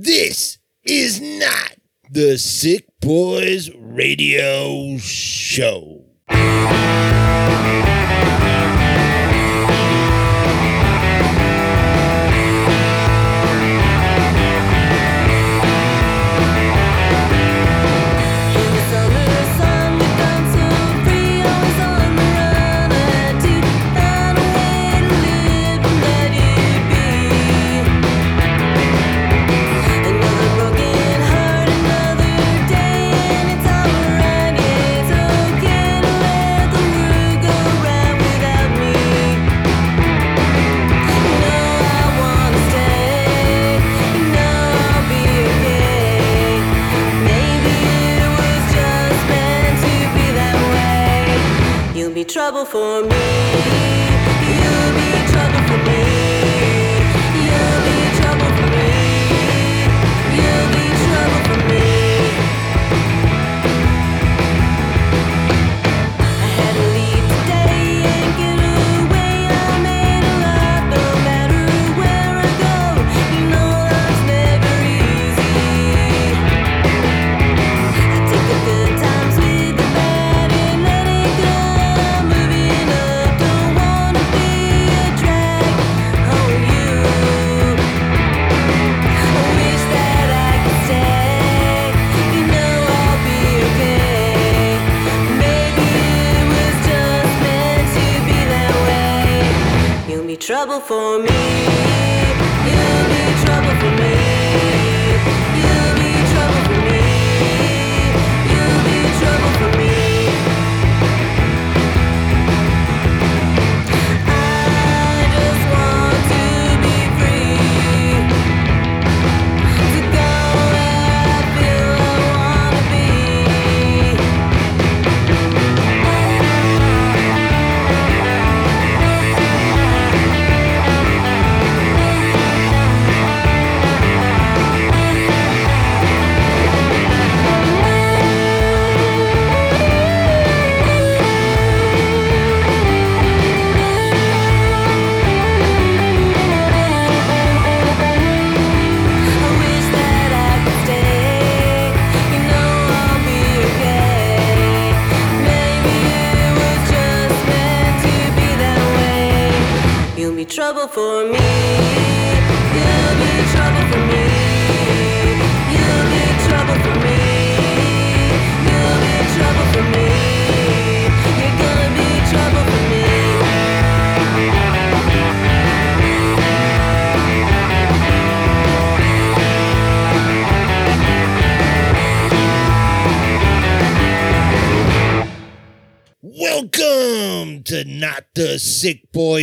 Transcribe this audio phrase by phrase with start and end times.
[0.00, 1.74] This is not
[2.08, 5.97] the Sick Boys Radio Show.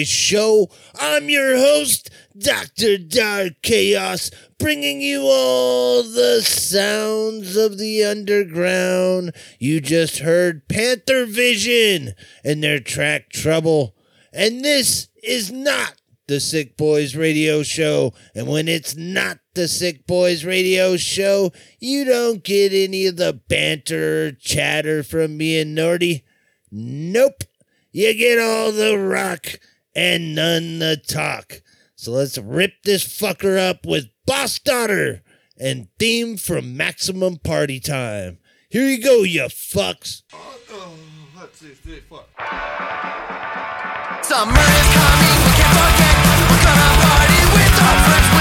[0.05, 0.69] show.
[0.99, 2.97] I'm your host, Dr.
[2.97, 9.33] Dark Chaos, bringing you all the sounds of the underground.
[9.59, 13.95] You just heard Panther Vision and their track Trouble.
[14.31, 15.95] And this is not
[16.27, 18.13] the Sick Boys Radio Show.
[18.33, 23.33] And when it's not the Sick Boys Radio Show, you don't get any of the
[23.47, 26.23] banter or chatter from me and Nordy.
[26.71, 27.43] Nope.
[27.91, 29.59] You get all the rock
[29.95, 31.61] and none the talk.
[31.95, 35.23] So let's rip this fucker up with Boss Daughter
[35.57, 38.39] and theme from Maximum Party Time.
[38.69, 40.23] Here you go, you fucks.
[40.33, 40.93] Oh, oh,
[41.33, 42.27] one, two, three, fuck.
[44.23, 46.15] Summer is coming, we can't forget.
[46.49, 48.34] We're gonna party with our friends.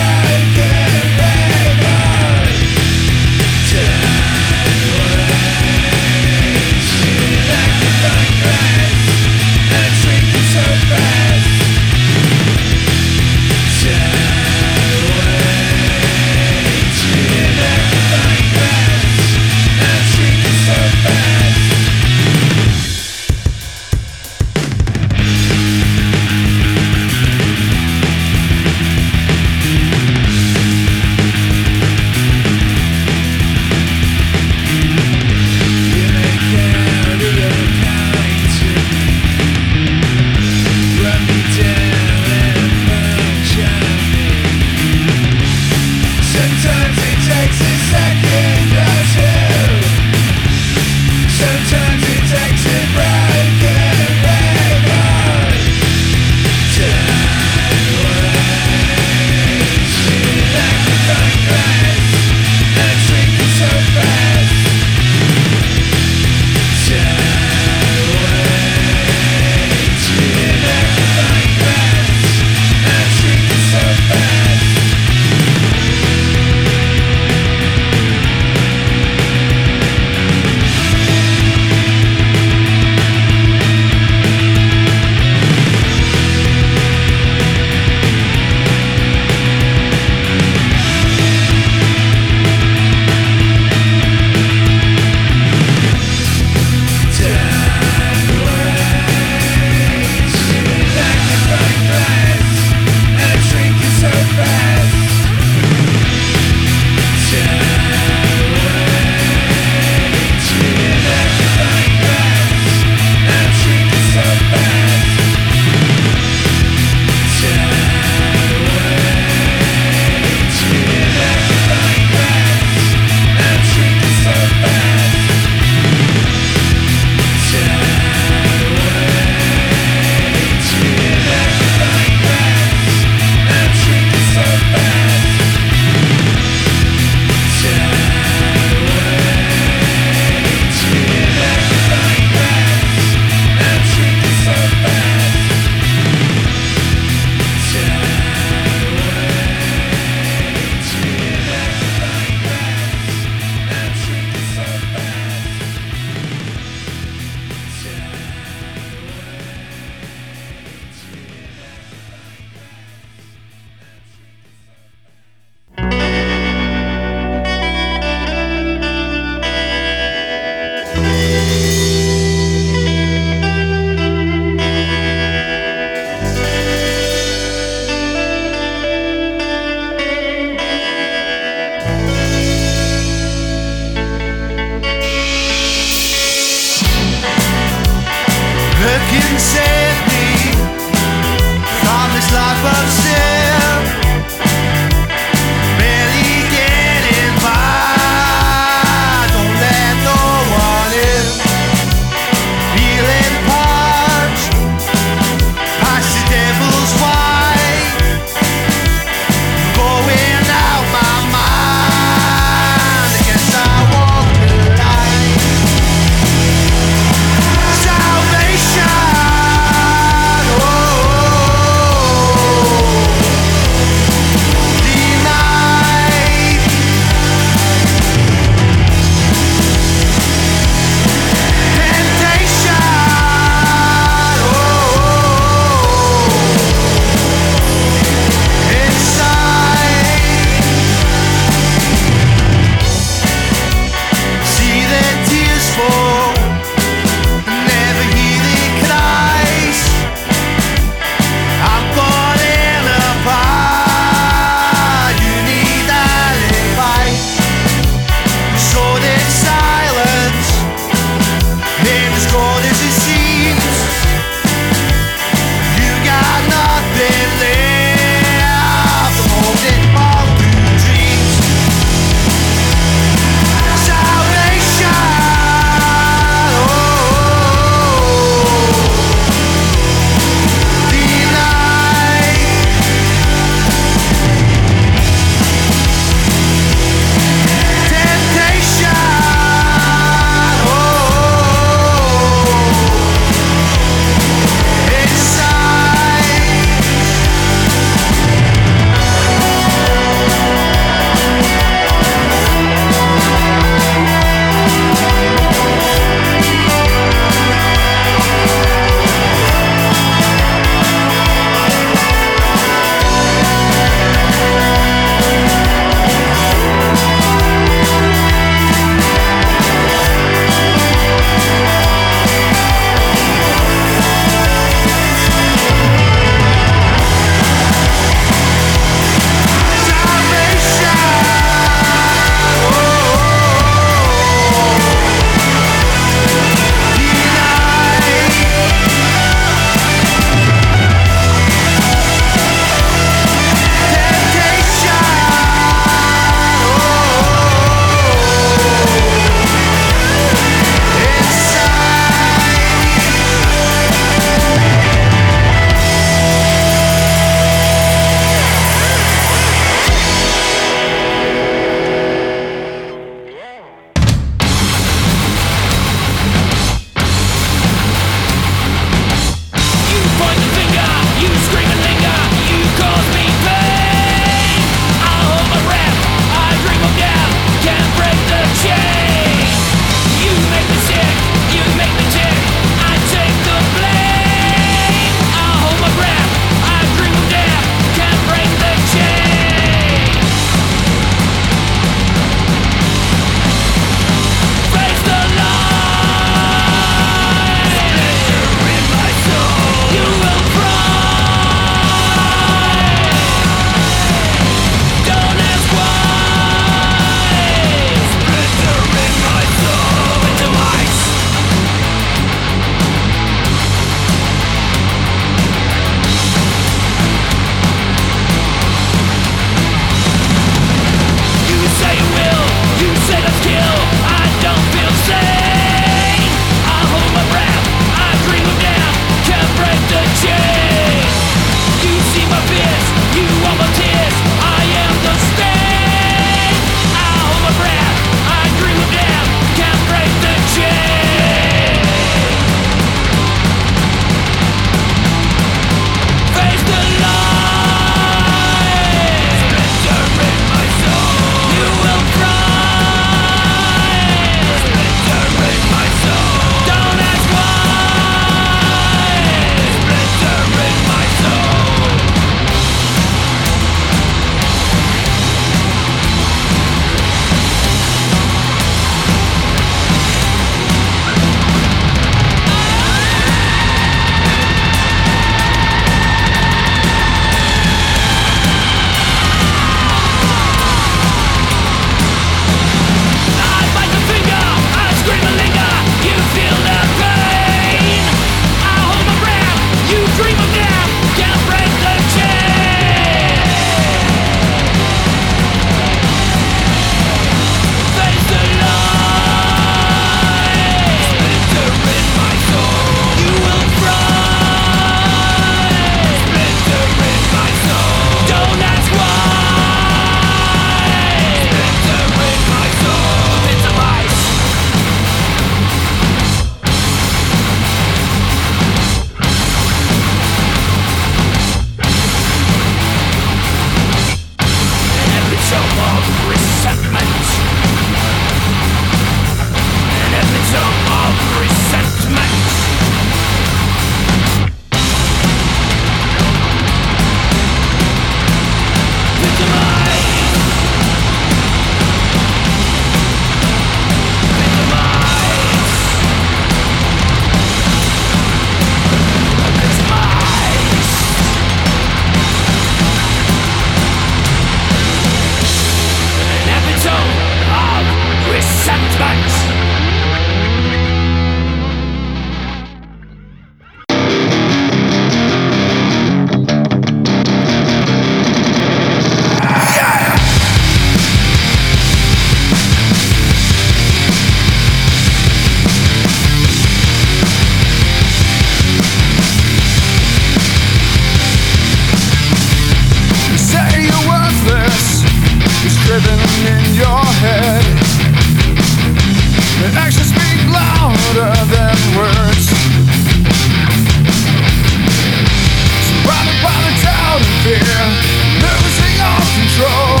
[597.44, 600.00] Losing all control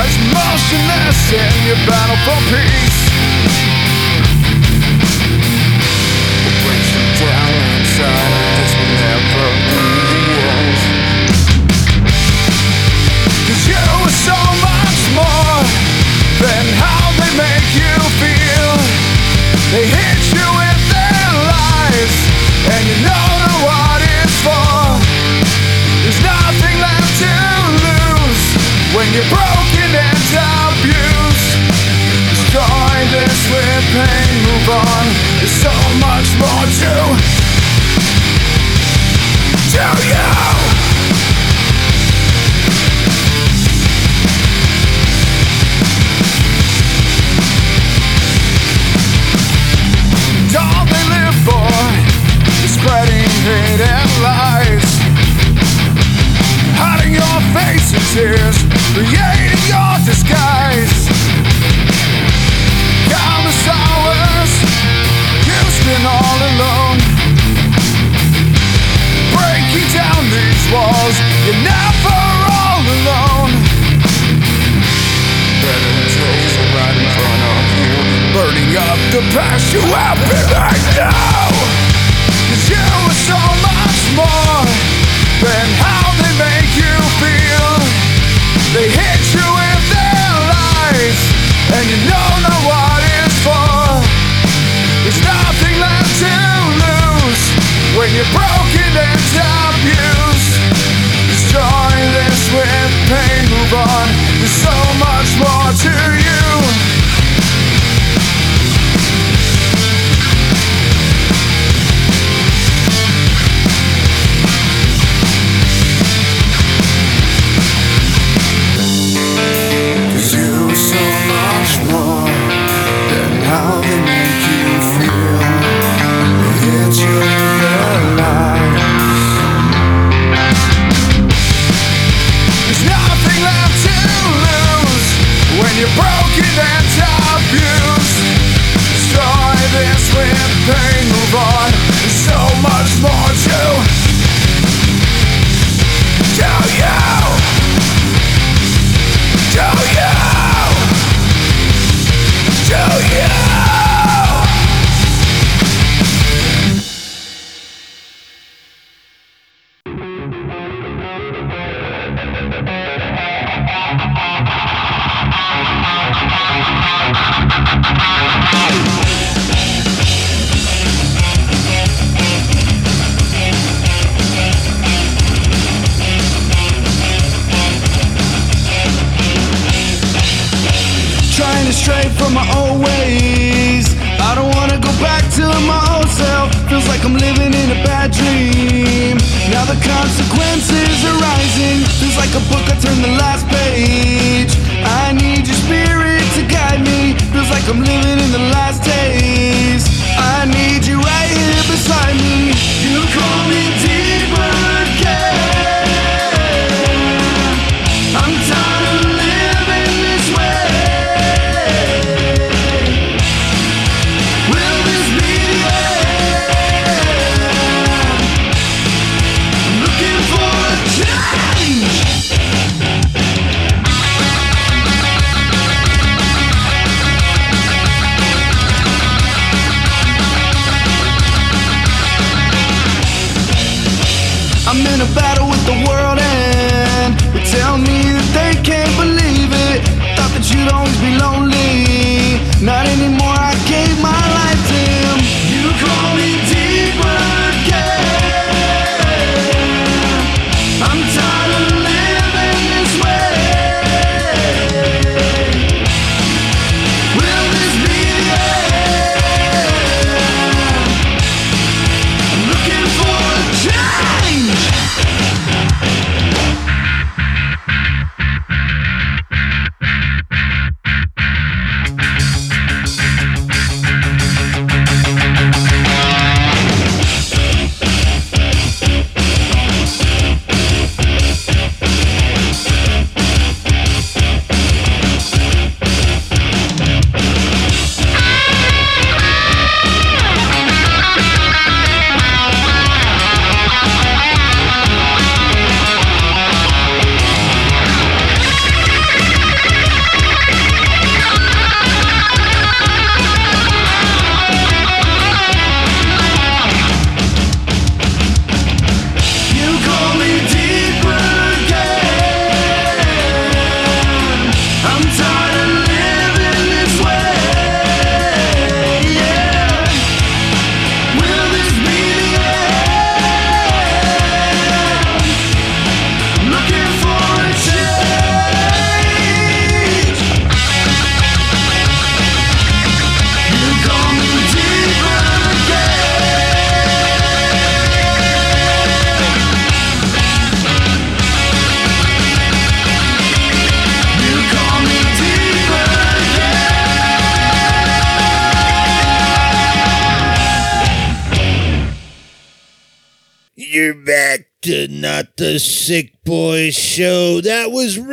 [0.00, 3.00] As motionless in your battle for peace.
[6.48, 6.54] It
[6.96, 9.44] you down inside This will never
[13.68, 13.84] you
[14.24, 15.60] so much more
[16.40, 18.80] Than how they make you feel.
[19.76, 22.16] They hit you with their lies
[22.72, 23.83] And you know the why.
[29.04, 30.32] When you're broken and
[30.64, 31.60] abused.
[32.30, 35.04] Destroy this with pain, move on.
[35.38, 36.94] There's so much more to
[39.72, 40.24] to you.
[50.56, 51.68] All they live for
[52.64, 54.43] is spreading hate and lies.
[57.14, 58.58] Your face in tears,
[58.90, 61.06] creating your disguise.
[63.06, 64.50] Countless hours
[65.46, 66.98] you spend all alone.
[69.30, 71.14] Breaking down these walls,
[71.46, 72.18] you're never
[72.50, 73.52] all alone.
[75.62, 77.94] Predators are right in front of you,
[78.34, 81.46] burning up the past you have been right now.
[82.50, 84.66] Cause you are so much more
[85.46, 86.13] than how
[88.74, 91.20] They hit you with their lies,
[91.78, 94.02] and you don't know what it's for.
[95.06, 96.34] There's nothing left to
[96.82, 97.42] lose
[97.94, 99.22] when you're broken and
[99.70, 100.58] abused.
[101.30, 104.06] Destroy this with pain, move on.
[104.42, 106.53] There's so much more to you.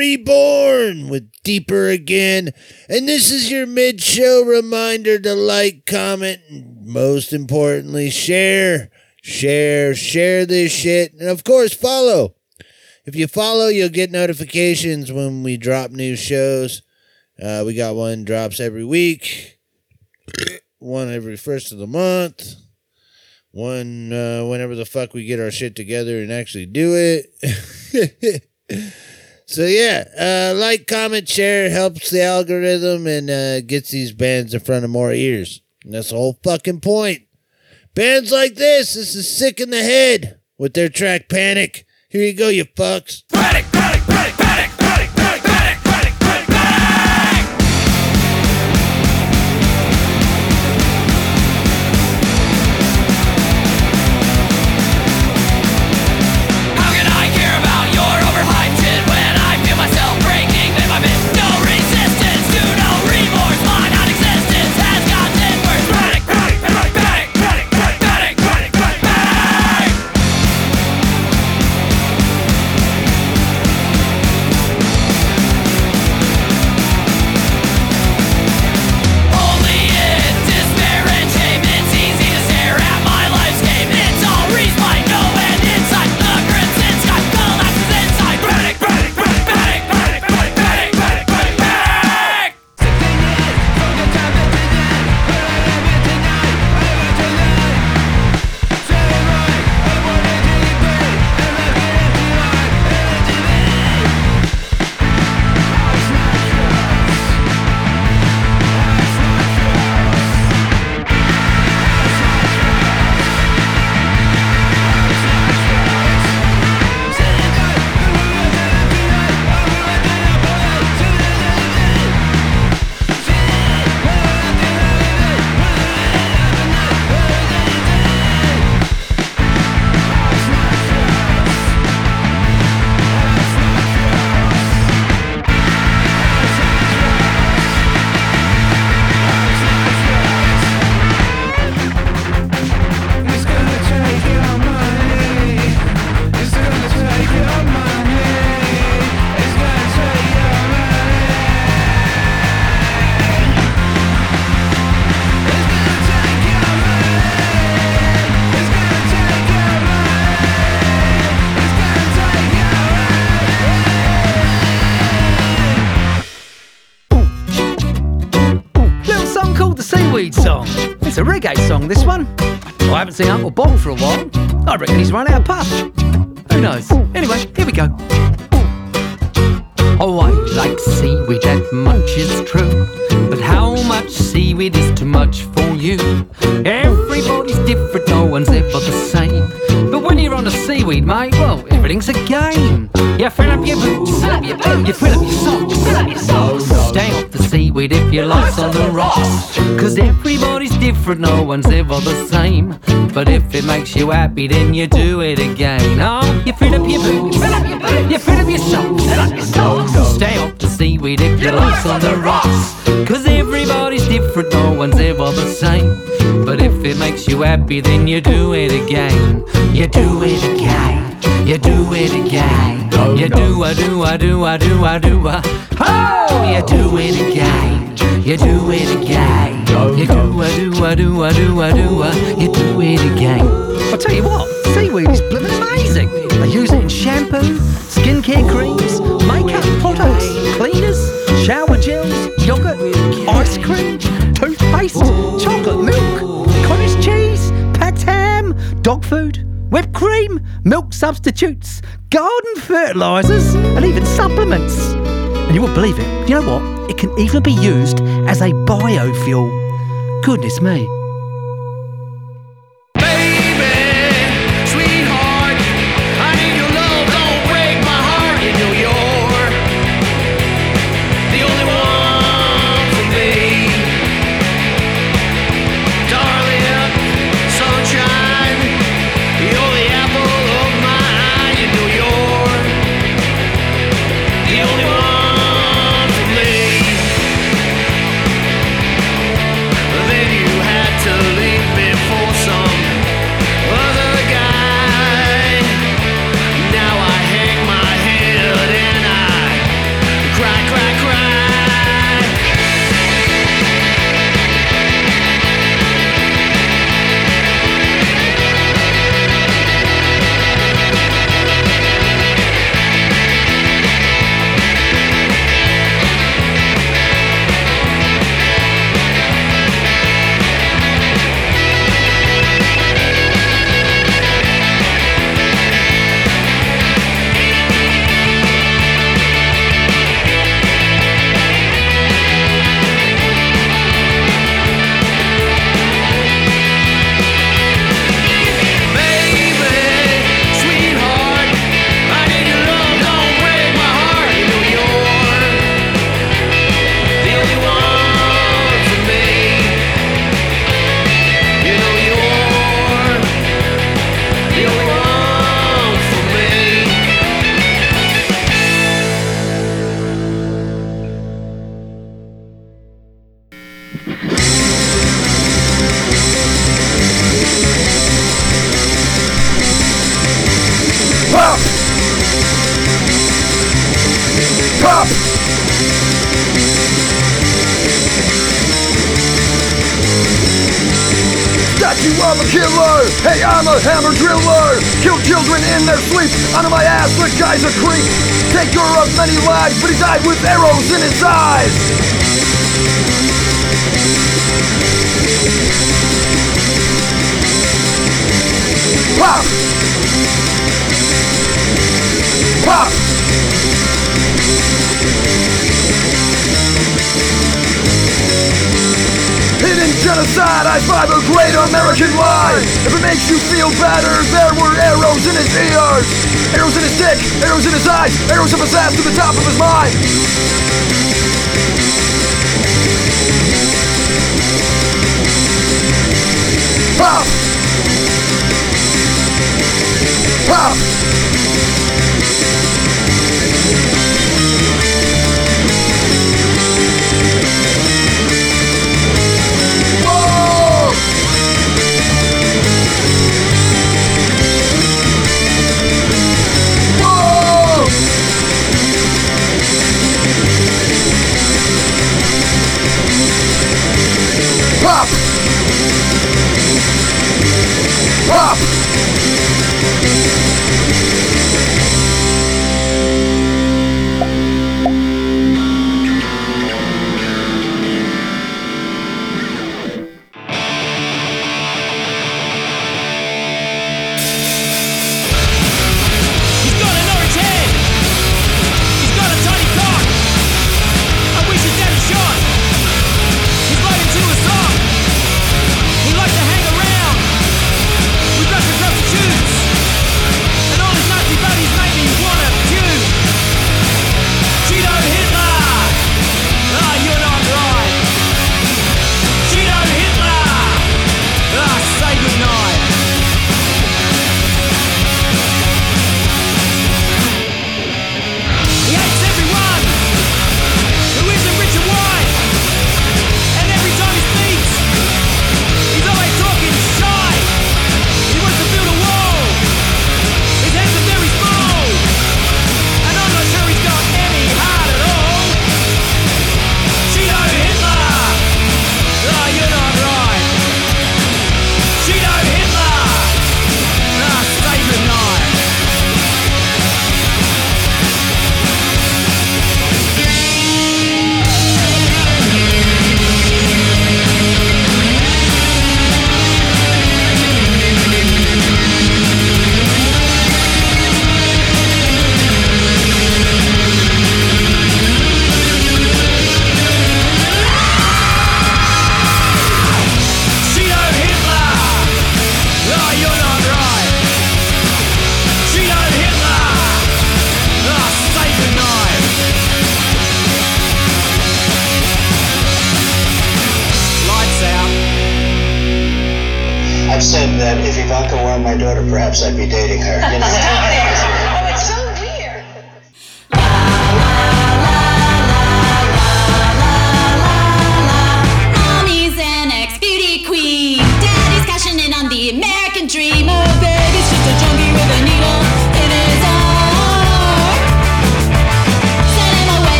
[0.00, 2.54] Reborn with Deeper Again.
[2.88, 8.90] And this is your mid show reminder to like, comment, and most importantly, share.
[9.20, 11.12] Share, share this shit.
[11.12, 12.34] And of course, follow.
[13.04, 16.80] If you follow, you'll get notifications when we drop new shows.
[17.38, 19.58] Uh, we got one drops every week,
[20.78, 22.54] one every first of the month
[23.52, 28.46] one uh, whenever the fuck we get our shit together and actually do it.
[29.50, 34.60] so yeah, uh, like, comment, share helps the algorithm and uh, gets these bands in
[34.60, 35.60] front of more ears.
[35.84, 37.22] And that's the whole fucking point.
[37.92, 41.84] Bands like this, this is sick in the head with their track Panic.
[42.08, 43.24] Here you go, you fucks.
[43.32, 43.64] Panic,
[173.20, 174.30] Haven't seen Uncle Bob for a while.
[174.66, 175.68] I reckon he's run out of puff.
[176.52, 176.90] Who knows?
[177.14, 177.88] Anyway, here we go.
[180.00, 182.86] Oh, I like seaweed, that much is true.
[184.00, 185.98] Much seaweed is too much for you?
[186.64, 189.46] Everybody's different, no one's ever the same.
[189.90, 192.88] But when you're on the seaweed, mate, well, everything's a game.
[193.18, 195.96] You fill up your boots, fill up your boots, you fill up your socks, fill
[195.96, 196.64] up your socks.
[196.70, 199.58] Oh, Stay off the seaweed if your life's on the rocks.
[199.78, 202.78] Cause everybody's different, no one's ever the same.
[203.12, 206.00] But if it makes you happy, then you do it again.
[206.00, 209.04] Oh, you fill up your boots, fill up your boots, you fill up your socks,
[209.04, 210.14] fill up your socks.
[210.14, 212.72] Stay off the seaweed if your life's on the rocks.
[213.06, 215.90] Cause everybody's different, no one's ever the same.
[216.46, 219.44] But if it makes you happy, then you do it again.
[219.74, 221.18] You do it again.
[221.46, 222.90] You do it again.
[223.18, 226.26] You do, I do, I do, I do, I do, uh, I.
[226.30, 228.24] Oh, you do it again.
[228.24, 229.60] You do it again.
[229.98, 232.14] You do, I do, I do, I do, I do, I.
[232.40, 233.46] You do it again.
[233.92, 236.08] I'll tell you what, seaweed is blooming amazing.
[236.40, 237.58] They use it in shampoo,
[237.92, 239.19] skincare creams,
[248.82, 254.78] dog food, whipped cream, milk substitutes, garden fertilisers, and even supplements.
[254.92, 256.28] And you won't believe it.
[256.28, 256.90] You know what?
[256.90, 260.22] It can even be used as a biofuel.
[260.22, 260.99] Goodness me.
[409.60, 412.62] Hidden genocide, I find a great American lie.
[412.86, 416.06] If it makes you feel better, there were arrows in his ears,
[416.54, 419.34] arrows in his dick, arrows in his eyes, arrows up his ass to the top
[419.34, 419.90] of his mind.
[426.98, 427.26] Pop!
[430.46, 431.39] Pop!
[458.28, 458.79] Pop!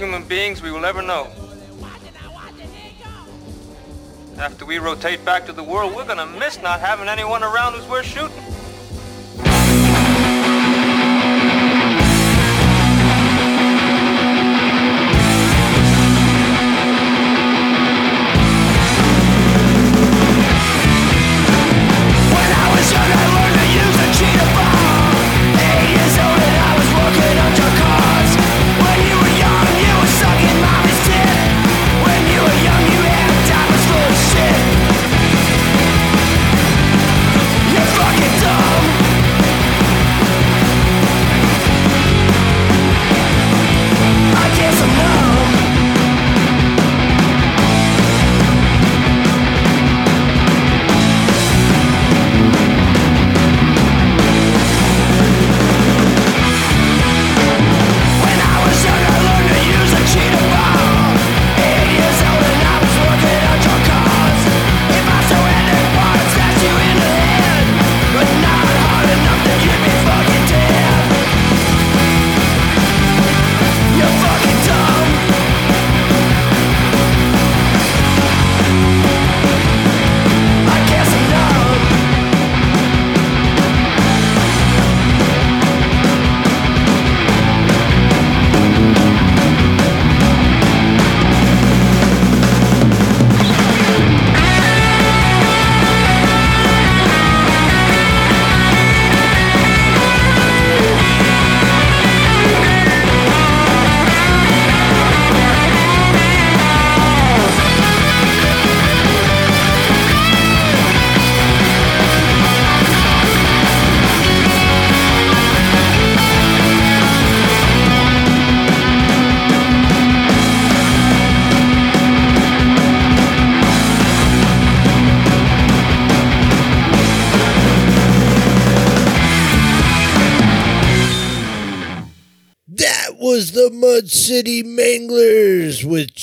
[0.00, 1.28] human beings we will ever know.
[4.38, 7.86] After we rotate back to the world, we're gonna miss not having anyone around as
[7.86, 8.39] we're shooting.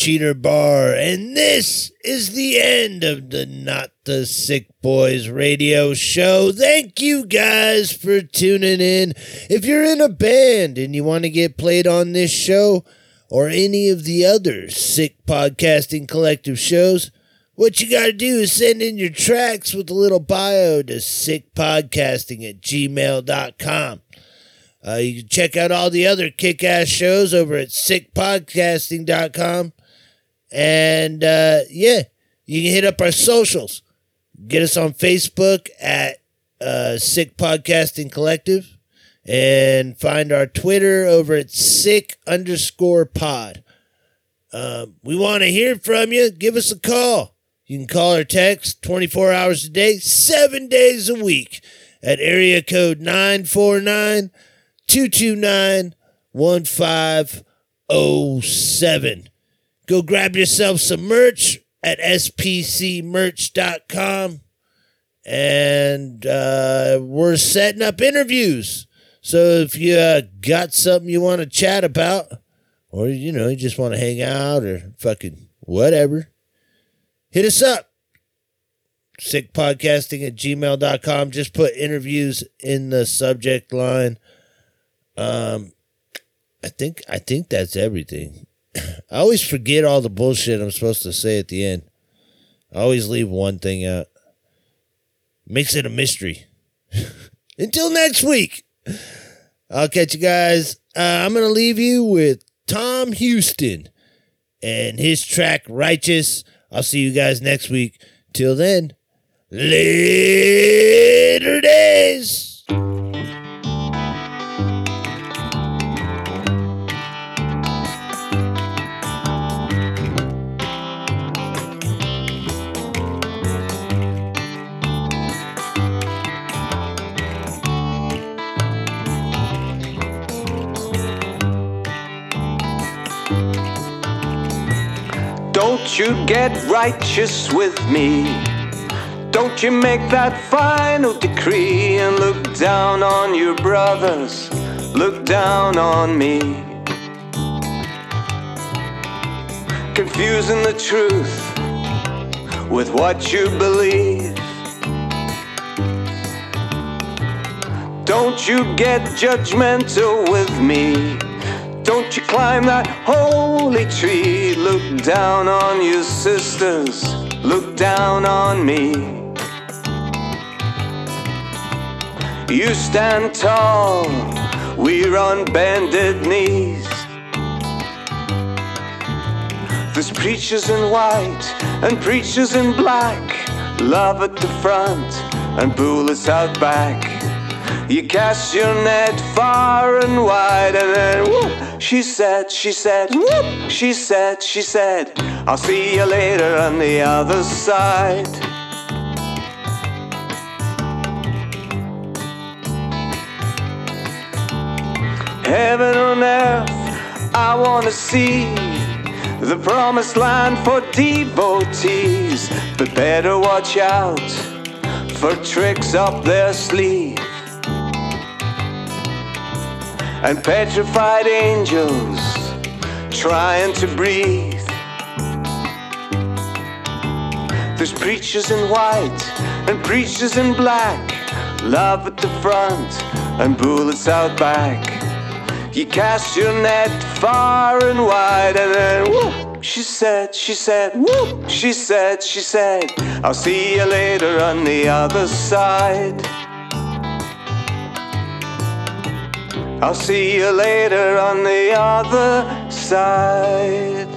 [0.08, 6.54] Cheater Bar, and this is the end of the Not the Sick Boys radio show.
[6.54, 9.12] Thank you guys for tuning in.
[9.50, 12.86] If you're in a band and you want to get played on this show
[13.30, 17.12] or any of the other Sick Podcasting Collective shows,
[17.56, 21.00] what you got to do is send in your tracks with a little bio to
[21.00, 24.02] sickpodcasting at gmail.com.
[24.88, 29.74] Uh, you can check out all the other kick ass shows over at sickpodcasting.com.
[30.52, 32.04] And uh, yeah,
[32.46, 33.84] you can hit up our socials.
[34.48, 36.18] Get us on Facebook at
[36.62, 38.78] uh, Sick Podcasting Collective
[39.26, 43.64] and find our Twitter over at sick underscore pod.
[44.54, 46.32] Um, we want to hear from you.
[46.32, 47.36] Give us a call.
[47.66, 51.62] You can call or text 24 hours a day, seven days a week
[52.02, 54.32] at area code 949
[54.88, 55.94] 229
[56.32, 59.27] 1507.
[59.88, 64.42] Go grab yourself some merch at spcmerch.com.
[65.26, 68.88] And uh, we're setting up interviews.
[69.22, 72.28] So if you uh, got something you want to chat about,
[72.90, 76.30] or you know, you just want to hang out or fucking whatever,
[77.30, 77.92] hit us up.
[79.20, 81.32] Sickpodcasting at gmail.com.
[81.32, 84.18] Just put interviews in the subject line.
[85.18, 85.74] Um,
[86.64, 88.47] I think I think that's everything.
[89.12, 91.84] I always forget all the bullshit I'm supposed to say at the end.
[92.74, 94.08] I always leave one thing out.
[95.46, 96.46] Makes it a mystery.
[97.58, 98.66] Until next week,
[99.70, 100.78] I'll catch you guys.
[100.96, 103.90] Uh, I'm gonna leave you with Tom Houston
[104.62, 108.02] and his track "Righteous." I'll see you guys next week.
[108.34, 108.92] Till then,
[109.50, 112.57] later days.
[135.70, 138.24] Don't you get righteous with me.
[139.32, 144.50] Don't you make that final decree and look down on your brothers,
[144.96, 146.40] look down on me.
[149.94, 151.36] Confusing the truth
[152.72, 154.34] with what you believe.
[158.06, 161.27] Don't you get judgmental with me.
[161.88, 164.54] Don't you climb that holy tree.
[164.56, 167.02] Look down on your sisters,
[167.46, 168.92] look down on me.
[172.54, 174.06] You stand tall,
[174.76, 176.86] we're on bended knees.
[179.94, 181.46] There's preachers in white
[181.84, 185.14] and preachers in black, love at the front
[185.58, 187.00] and bullets out back.
[187.90, 193.70] You cast your net far and wide, and then whoop, she said, she said, whoop,
[193.70, 195.12] she said, she said,
[195.48, 198.28] I'll see you later on the other side.
[205.46, 206.70] Heaven on earth,
[207.36, 208.54] I wanna see
[209.40, 214.20] the promised land for devotees, but better watch out
[215.20, 217.27] for tricks up their sleeve
[220.24, 222.20] and petrified angels
[223.12, 224.54] trying to breathe.
[227.78, 229.24] There's preachers in white
[229.70, 231.00] and preachers in black,
[231.64, 233.04] love at the front
[233.40, 234.98] and bullets out back.
[235.76, 236.90] You cast your net
[237.20, 242.92] far and wide, and then whoop, she said, she said, whoop, she said, she said,
[243.24, 246.47] I'll see you later on the other side.
[249.80, 254.17] I'll see you later on the other side.